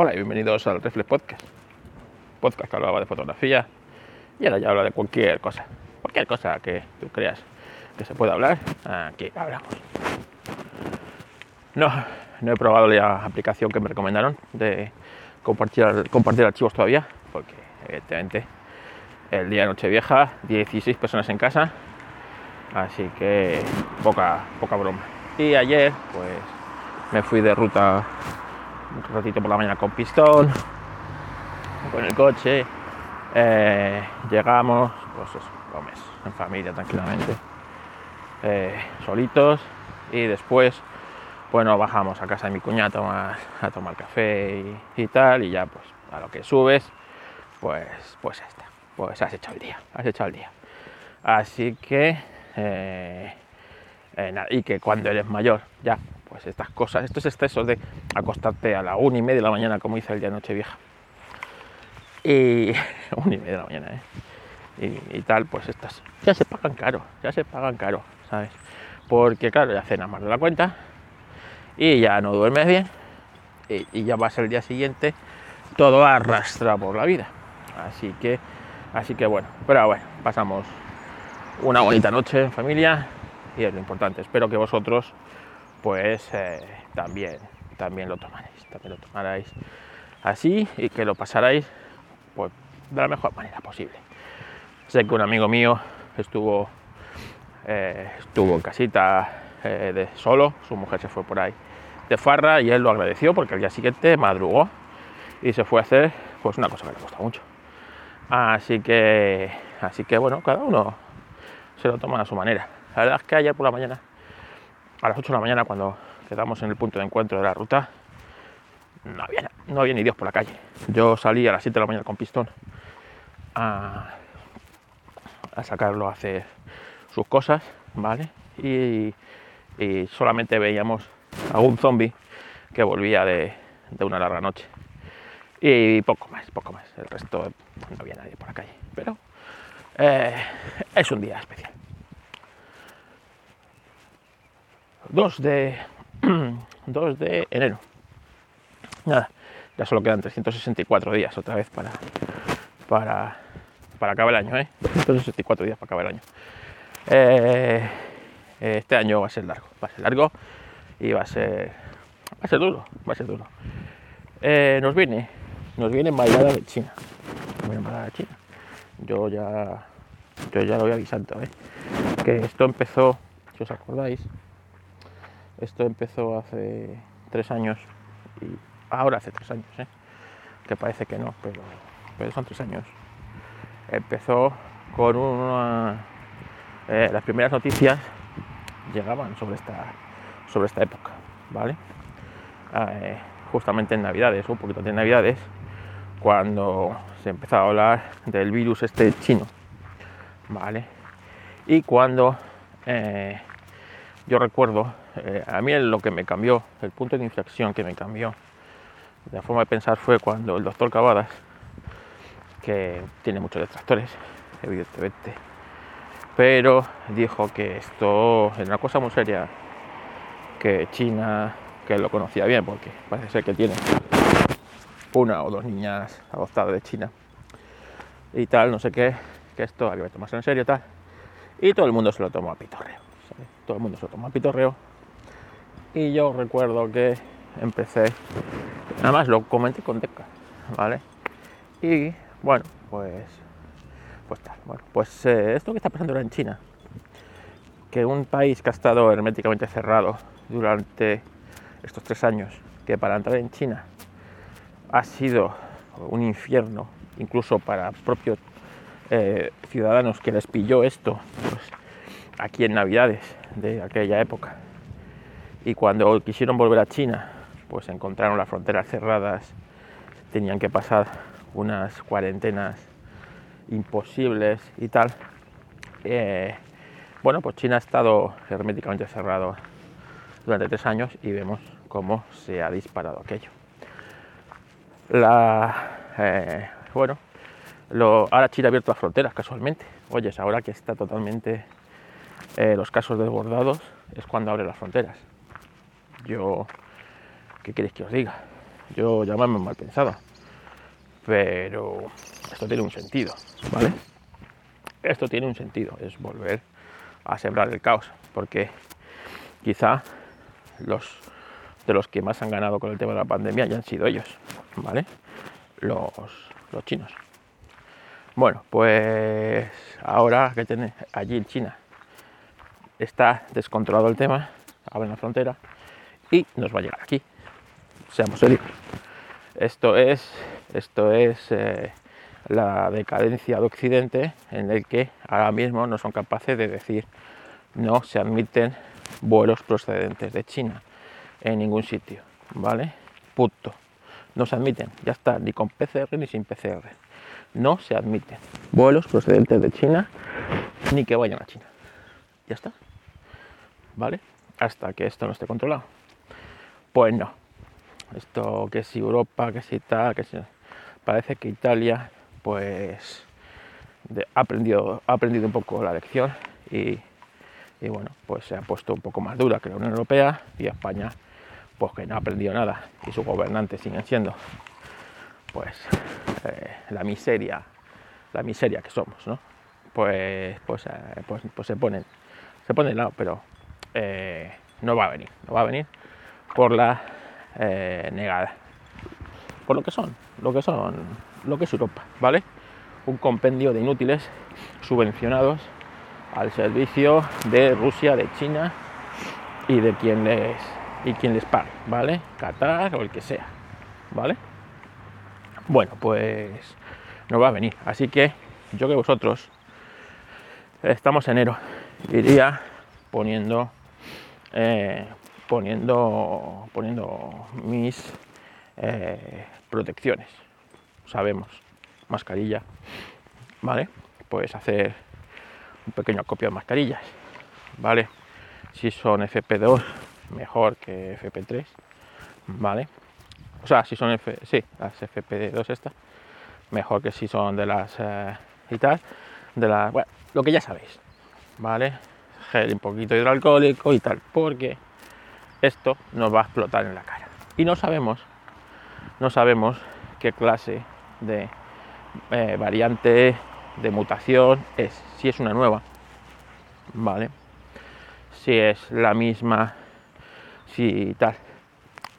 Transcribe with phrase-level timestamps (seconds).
[0.00, 1.42] Hola y bienvenidos al Reflex Podcast.
[2.40, 3.66] Podcast que hablaba de fotografía
[4.38, 5.66] y ahora ya habla de cualquier cosa.
[6.02, 7.42] Cualquier cosa que tú creas
[7.96, 9.66] que se pueda hablar, aquí hablamos.
[11.74, 11.90] No,
[12.42, 14.92] no he probado la aplicación que me recomendaron de
[15.42, 17.54] compartir, compartir archivos todavía, porque
[17.88, 18.44] evidentemente
[19.32, 21.72] el día de Nochevieja, 16 personas en casa,
[22.72, 23.62] así que
[24.04, 25.00] poca, poca broma.
[25.38, 26.38] Y ayer, pues
[27.10, 28.06] me fui de ruta
[28.96, 30.50] un ratito por la mañana con pistón,
[31.92, 32.64] con el coche.
[33.34, 37.34] Eh, llegamos, pues eso, comes en familia tranquilamente,
[38.42, 39.60] eh, solitos.
[40.10, 40.80] Y después,
[41.52, 44.64] bueno, bajamos a casa de mi cuñada a tomar, café
[44.96, 45.44] y, tal.
[45.44, 46.90] Y ya, pues a lo que subes,
[47.60, 48.64] pues, pues ya está.
[48.96, 50.50] Pues has hecho el día, has hecho el día.
[51.22, 52.18] Así que,
[52.56, 53.34] eh,
[54.50, 57.78] y que cuando eres mayor, ya pues estas cosas, estos excesos de
[58.14, 60.76] acostarte a la una y media de la mañana, como hice el día de Nochevieja.
[62.24, 62.72] Y
[63.16, 64.00] una y media de la mañana, ¿eh?
[64.80, 68.50] Y, tal, pues estas ya se pagan caro, ya se pagan caro, ¿sabes?
[69.08, 70.76] Porque claro, ya cenas más de la cuenta
[71.76, 72.86] y ya no duermes bien
[73.68, 75.14] y, y ya vas el día siguiente
[75.76, 77.26] todo arrastra por la vida.
[77.88, 78.38] Así que,
[78.94, 80.64] así que bueno, pero bueno, pasamos
[81.62, 83.08] una bonita noche en familia
[83.64, 84.20] es lo importante.
[84.20, 85.12] Espero que vosotros
[85.82, 86.60] pues eh,
[86.94, 87.38] también,
[87.76, 89.52] también lo tomaréis, también lo tomaréis
[90.22, 91.66] así y que lo pasaréis
[92.34, 92.52] pues,
[92.90, 93.94] de la mejor manera posible.
[94.86, 95.78] Sé que un amigo mío
[96.16, 96.68] estuvo,
[97.66, 101.52] eh, estuvo en casita eh, de solo, su mujer se fue por ahí
[102.08, 104.68] de farra y él lo agradeció porque al día siguiente madrugó
[105.42, 106.10] y se fue a hacer
[106.42, 107.42] pues una cosa que le gusta mucho.
[108.30, 110.94] Así que, así que bueno, cada uno
[111.76, 112.77] se lo toma a su manera.
[112.96, 114.00] La verdad es que ayer por la mañana
[115.02, 115.96] a las 8 de la mañana cuando
[116.28, 117.88] quedamos en el punto de encuentro de la ruta,
[119.04, 120.52] no había, no había ni Dios por la calle.
[120.88, 122.48] Yo salí a las 7 de la mañana con pistón
[123.54, 124.10] a,
[125.62, 126.44] sacarlo a hacer
[127.12, 127.62] sus cosas,
[127.94, 128.28] ¿vale?
[128.58, 129.14] Y,
[130.10, 131.08] solamente veíamos
[131.52, 132.12] a un zombie
[132.74, 133.54] que volvía de,
[134.00, 134.66] una larga noche.
[135.60, 136.84] Y poco más, poco más.
[136.96, 137.52] El resto
[137.90, 138.74] no había nadie por la calle.
[138.94, 139.16] Pero
[139.96, 140.34] eh,
[140.94, 141.77] es un día especial.
[145.10, 145.76] 2 de,
[146.86, 147.78] 2 de enero.
[149.04, 149.30] Nada,
[149.76, 151.90] ya solo quedan 364 días otra vez para,
[152.88, 153.36] para,
[153.98, 154.68] para acabar el año, ¿eh?
[154.80, 156.20] 364 días para acabar el año.
[157.06, 157.88] Eh,
[158.60, 160.32] este año va a ser largo, va a ser largo
[161.00, 161.68] y va a ser,
[162.34, 163.46] va a ser duro, va a ser duro.
[164.40, 165.28] Eh, nos viene,
[165.76, 166.92] nos viene embajada de China,
[167.62, 168.28] de China.
[169.06, 169.86] Yo ya,
[170.52, 171.48] yo ya lo voy avisando, ¿eh?
[172.24, 173.16] que esto empezó,
[173.56, 174.20] si os acordáis,
[175.60, 176.98] esto empezó hace
[177.30, 177.78] tres años
[178.40, 178.46] y
[178.90, 179.86] ahora hace tres años, ¿eh?
[180.66, 182.84] que parece que no, pero, son tres años.
[183.90, 184.52] Empezó
[184.94, 186.04] con una...
[186.88, 187.98] Eh, las primeras noticias
[188.94, 189.86] llegaban sobre esta,
[190.48, 191.10] sobre esta época,
[191.50, 191.76] ¿vale?
[192.74, 193.18] Eh,
[193.52, 195.38] justamente en Navidades, un poquito de Navidades,
[196.20, 199.46] cuando se empezó a hablar del virus este chino,
[200.48, 200.84] ¿vale?
[201.66, 202.36] Y cuando
[204.26, 207.94] yo recuerdo eh, a mí lo que me cambió, el punto de inflexión que me
[207.94, 208.34] cambió,
[209.32, 211.28] la forma de pensar fue cuando el doctor Cavadas,
[212.62, 214.10] que tiene muchos detractores,
[214.62, 215.34] evidentemente,
[216.36, 219.48] pero dijo que esto es una cosa muy seria,
[220.58, 221.54] que China,
[221.86, 223.74] que lo conocía bien, porque parece ser que tiene
[225.14, 227.10] una o dos niñas adoptadas de China
[228.32, 229.14] y tal, no sé qué,
[229.56, 230.82] que esto había que tomarse en serio tal.
[231.60, 233.00] Y todo el mundo se lo tomó a pitorreo.
[233.66, 234.74] Todo el mundo se lo tomó a pitorreo
[235.94, 237.14] y yo recuerdo que
[237.60, 238.04] empecé,
[238.98, 240.24] nada más lo comenté con Deca,
[240.76, 241.00] ¿vale?
[241.82, 242.12] Y
[242.42, 243.24] bueno, pues,
[244.28, 246.58] pues tal, bueno, pues eh, esto que está pasando ahora en China,
[247.90, 250.16] que un país que ha estado herméticamente cerrado
[250.48, 251.22] durante
[251.82, 252.54] estos tres años,
[252.86, 253.84] que para entrar en China
[254.90, 255.54] ha sido
[256.08, 258.38] un infierno, incluso para propios
[259.10, 261.18] eh, ciudadanos que les pilló esto,
[261.48, 261.62] pues,
[262.38, 263.20] aquí en Navidades
[263.56, 264.56] de aquella época,
[265.64, 267.30] y cuando quisieron volver a China,
[267.68, 269.52] pues encontraron las fronteras cerradas,
[270.32, 271.06] tenían que pasar
[271.54, 272.78] unas cuarentenas
[273.68, 275.12] imposibles y tal.
[276.04, 276.54] Eh,
[277.22, 279.56] bueno, pues China ha estado herméticamente cerrado
[280.44, 283.50] durante tres años y vemos cómo se ha disparado aquello.
[285.10, 287.18] La, eh, bueno,
[288.30, 289.84] ahora China ha abierto las fronteras casualmente.
[290.10, 291.64] Oyes, ahora que está totalmente
[292.56, 293.80] eh, los casos desbordados,
[294.14, 295.18] es cuando abre las fronteras.
[296.26, 296.66] Yo,
[297.62, 298.34] ¿qué queréis que os diga?
[298.94, 300.16] yo llamarme mal pensado,
[301.26, 302.10] pero
[302.52, 303.34] esto tiene un sentido,
[303.72, 303.92] ¿vale?
[305.02, 306.60] Esto tiene un sentido, es volver
[307.24, 308.70] a sembrar el caos, porque
[309.62, 310.02] quizá
[310.80, 311.18] los
[311.86, 314.06] de los que más han ganado con el tema de la pandemia ya han sido
[314.06, 314.26] ellos,
[314.76, 315.06] ¿vale?
[315.80, 316.12] Los,
[316.72, 317.12] los chinos.
[318.34, 319.70] Bueno, pues
[320.02, 321.76] ahora que tiene allí en China
[322.98, 324.50] está descontrolado el tema,
[324.90, 325.56] abren la frontera
[326.30, 327.22] y nos va a llegar aquí.
[328.12, 328.60] Seamos serios.
[329.54, 330.30] Esto es,
[330.72, 331.92] esto es eh,
[332.48, 337.04] la decadencia de Occidente en el que ahora mismo no son capaces de decir
[337.74, 338.74] no se admiten
[339.20, 340.82] vuelos procedentes de China
[341.40, 342.22] en ningún sitio,
[342.54, 342.92] ¿vale?
[343.34, 343.74] Punto.
[344.34, 346.88] No se admiten, ya está, ni con PCR ni sin PCR.
[347.54, 348.38] No se admiten
[348.72, 350.08] vuelos procedentes de China
[350.94, 351.64] ni que vayan a China.
[352.48, 352.72] Ya está.
[353.96, 354.20] ¿Vale?
[354.58, 355.97] Hasta que esto no esté controlado.
[356.92, 357.30] Pues no.
[358.16, 360.38] Esto que si Europa, que si tal, que si...
[361.04, 362.10] Parece que Italia,
[362.42, 363.24] pues,
[364.34, 366.32] ha, aprendido, ha aprendido un poco la lección
[366.70, 366.98] y,
[367.80, 370.66] y bueno, pues se ha puesto un poco más dura que la Unión Europea y
[370.66, 371.10] España
[371.78, 374.34] pues que no ha aprendido nada y sus gobernantes siguen siendo
[375.52, 375.76] pues
[376.44, 377.62] eh, la miseria
[378.32, 379.38] la miseria que somos no
[379.92, 382.04] pues pues, eh, pues, pues, se ponen
[382.66, 383.40] se ponen lado pero
[383.94, 384.50] eh,
[384.82, 385.86] no va a venir no va a venir
[386.54, 387.02] por la
[387.58, 388.54] negada
[389.66, 390.94] por lo que son lo que son
[391.44, 392.42] lo que es Europa vale
[393.06, 394.28] un compendio de inútiles
[394.82, 395.60] subvencionados
[396.34, 398.72] al servicio de Rusia de China
[399.66, 400.56] y de quien les
[401.04, 402.20] y quien les pague, ¿vale?
[402.38, 403.46] Qatar o el que sea,
[404.10, 404.36] ¿vale?
[405.68, 406.76] Bueno, pues
[407.28, 407.76] no va a venir.
[407.84, 408.32] Así que
[408.72, 409.48] yo que vosotros
[410.82, 411.56] estamos en enero,
[412.10, 412.60] iría
[413.10, 413.70] poniendo
[414.52, 415.06] eh,
[415.48, 418.12] poniendo poniendo mis
[418.76, 420.28] eh, protecciones.
[421.06, 421.48] Sabemos,
[422.08, 422.62] mascarilla,
[423.62, 423.88] ¿vale?
[424.28, 424.94] Puedes hacer
[425.86, 427.02] un pequeño acopio de mascarillas,
[427.78, 428.08] ¿vale?
[428.74, 429.82] Si son FP2
[430.30, 431.64] mejor que FP3,
[432.46, 432.88] ¿vale?
[433.62, 435.92] O sea, si son F, sí, las FP2 estas,
[436.70, 438.36] mejor que si son de las eh,
[438.70, 439.00] y tal,
[439.54, 441.00] de las, bueno, lo que ya sabéis,
[441.58, 441.94] ¿vale?
[442.52, 444.76] Gel un poquito hidroalcohólico y tal, porque
[445.62, 447.28] esto nos va a explotar en la cara.
[447.56, 448.20] Y no sabemos,
[449.20, 449.78] no sabemos
[450.18, 450.82] qué clase
[451.20, 451.48] de
[452.30, 453.36] eh, variante
[453.76, 455.82] de mutación es, si es una nueva,
[456.94, 457.30] ¿vale?
[458.32, 459.74] Si es la misma
[460.74, 461.34] si tal.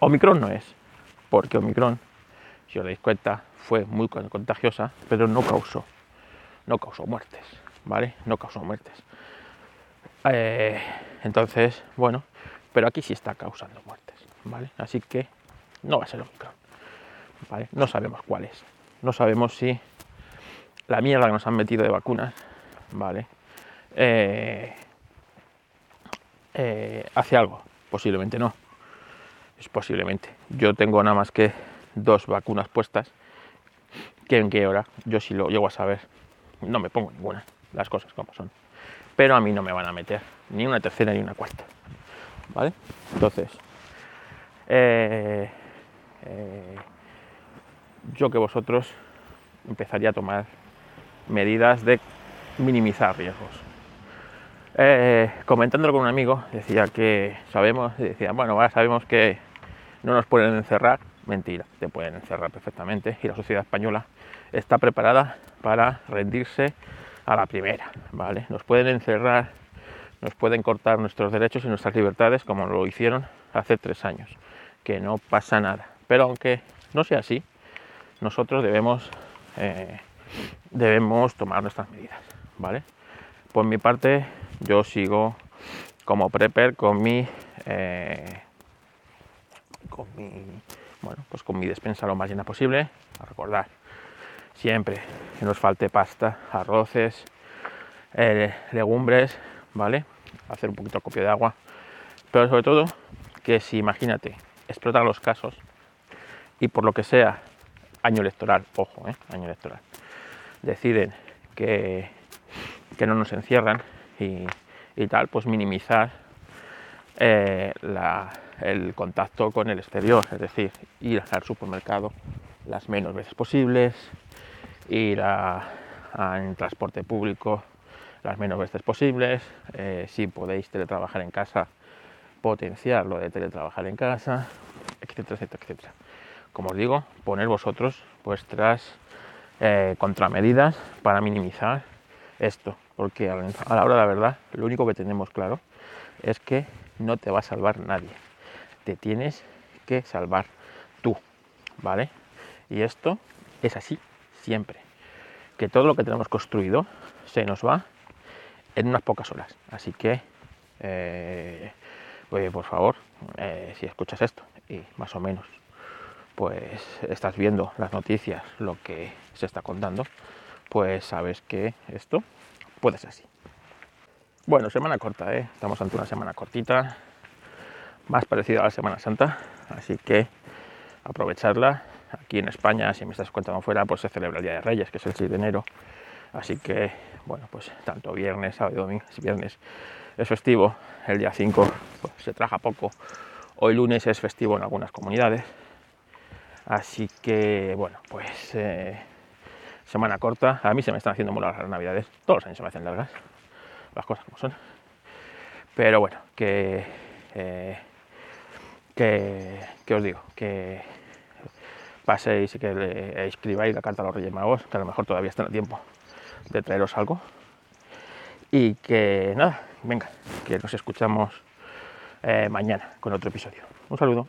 [0.00, 0.74] Omicron no es,
[1.30, 1.98] porque Omicron,
[2.68, 5.84] si os dais cuenta, fue muy contagiosa, pero no causó,
[6.66, 7.44] no causó muertes,
[7.84, 8.14] ¿vale?
[8.26, 8.92] No causó muertes.
[10.24, 10.80] Eh,
[11.22, 12.24] entonces, bueno,
[12.72, 14.70] pero aquí sí está causando muertes, ¿vale?
[14.78, 15.26] Así que
[15.82, 16.52] no va a ser Omicron.
[17.72, 18.64] No sabemos cuál es.
[19.02, 19.78] No sabemos si
[20.86, 22.34] la mierda que nos han metido de vacunas,
[22.92, 23.26] ¿vale?
[23.94, 24.74] Eh,
[26.54, 28.54] eh, hace algo, Posiblemente no.
[29.60, 30.30] Es posiblemente.
[30.48, 31.52] Yo tengo nada más que
[31.94, 33.12] dos vacunas puestas.
[34.26, 36.00] Que en qué hora, yo si lo llego a saber,
[36.62, 38.50] no me pongo ninguna, las cosas como son.
[39.14, 41.64] Pero a mí no me van a meter ni una tercera ni una cuarta.
[43.14, 43.50] Entonces,
[44.68, 45.50] eh,
[46.26, 46.76] eh,
[48.14, 48.92] yo que vosotros
[49.68, 50.44] empezaría a tomar
[51.28, 52.00] medidas de
[52.58, 53.72] minimizar riesgos
[54.74, 59.38] eh, comentándolo con un amigo, decía que sabemos, decía, bueno, ahora sabemos que
[60.02, 61.00] no nos pueden encerrar.
[61.26, 64.06] Mentira, te pueden encerrar perfectamente y la sociedad española
[64.50, 66.72] está preparada para rendirse
[67.26, 68.46] a la primera, ¿vale?
[68.48, 69.50] Nos pueden encerrar,
[70.22, 74.30] nos pueden cortar nuestros derechos y nuestras libertades como lo hicieron hace tres años,
[74.84, 75.88] que no pasa nada.
[76.06, 76.60] Pero aunque
[76.94, 77.42] no sea así,
[78.20, 79.10] nosotros debemos,
[79.56, 79.98] eh,
[80.70, 82.20] debemos tomar nuestras medidas,
[82.56, 82.84] ¿vale?
[83.52, 84.24] Por mi parte,
[84.60, 85.36] yo sigo
[86.04, 87.26] como prepper con mi,
[87.66, 88.42] eh,
[89.90, 90.30] con mi,
[91.02, 92.88] bueno, pues con mi despensa lo más llena posible.
[93.18, 93.66] A recordar
[94.54, 95.00] siempre
[95.38, 97.24] que nos falte pasta, arroces,
[98.14, 99.36] eh, legumbres,
[99.74, 100.04] ¿vale?
[100.48, 101.54] Hacer un poquito de copio de agua.
[102.30, 102.84] Pero sobre todo
[103.42, 104.36] que si imagínate,
[104.68, 105.54] explotan los casos
[106.60, 107.40] y por lo que sea,
[108.02, 109.14] año electoral, ojo, ¿eh?
[109.32, 109.80] año electoral,
[110.62, 111.12] deciden
[111.56, 112.08] que,
[112.96, 113.82] que no nos encierran,
[114.18, 116.10] y, tal, pues minimizar
[117.18, 117.72] eh,
[118.60, 120.70] el contacto con el exterior, es decir,
[121.00, 122.12] ir al supermercado
[122.66, 123.94] las menos veces posibles,
[124.88, 125.68] ir a,
[126.36, 127.64] en transporte público
[128.22, 129.42] las menos veces posibles,
[129.74, 131.68] eh, si podéis teletrabajar en casa,
[132.40, 134.48] potenciar lo de teletrabajar en casa,
[135.00, 135.92] etcétera, etcétera, etcétera.
[136.52, 138.94] como os digo, poner vosotros vuestras
[139.60, 141.82] eh, contramedidas para minimizar
[142.38, 145.60] esto, porque a la hora de la verdad, lo único que tenemos claro
[146.22, 146.66] es que
[146.98, 148.10] no te va a salvar nadie,
[148.84, 149.44] te tienes
[149.86, 150.46] que salvar
[151.00, 151.16] tú,
[151.78, 152.10] ¿vale?
[152.68, 153.18] Y esto
[153.62, 153.98] es así
[154.40, 154.80] siempre,
[155.56, 156.86] que todo lo que tenemos construido
[157.26, 157.84] se nos va
[158.74, 160.20] en unas pocas horas, así que,
[160.80, 161.72] eh,
[162.28, 162.96] por favor,
[163.36, 165.44] eh, si escuchas esto y más o menos
[166.34, 170.04] pues estás viendo las noticias, lo que se está contando,
[170.68, 172.22] pues sabes que esto
[172.80, 173.24] puede ser así.
[174.46, 175.48] Bueno, semana corta, ¿eh?
[175.54, 176.96] estamos ante una semana cortita,
[178.08, 179.38] más parecida a la Semana Santa,
[179.68, 180.26] así que
[181.04, 181.84] aprovecharla.
[182.10, 184.90] Aquí en España, si me estás contando fuera, pues se celebra el Día de Reyes,
[184.90, 185.64] que es el 6 de enero.
[186.32, 186.90] Así que,
[187.26, 189.58] bueno, pues tanto viernes, sábado y domingo, si viernes
[190.16, 190.74] es festivo,
[191.06, 192.90] el día 5 pues, se traja poco.
[193.56, 195.44] Hoy lunes es festivo en algunas comunidades,
[196.66, 198.98] Así que, bueno, pues eh,
[199.84, 200.60] semana corta.
[200.62, 202.06] A mí se me están haciendo muy largas las navidades.
[202.24, 203.10] Todos los años se me hacen largas.
[203.94, 204.54] Las cosas como son.
[205.74, 206.84] Pero bueno, que,
[207.34, 207.78] eh,
[208.94, 210.82] que, os digo, que
[212.04, 215.06] paséis y que le escribáis la carta a los Reyes Magos, que a lo mejor
[215.06, 215.80] todavía está en el tiempo
[216.52, 217.20] de traeros algo.
[218.50, 220.10] Y que nada, venga,
[220.46, 221.32] que nos escuchamos
[222.22, 223.62] eh, mañana con otro episodio.
[223.88, 224.28] Un saludo.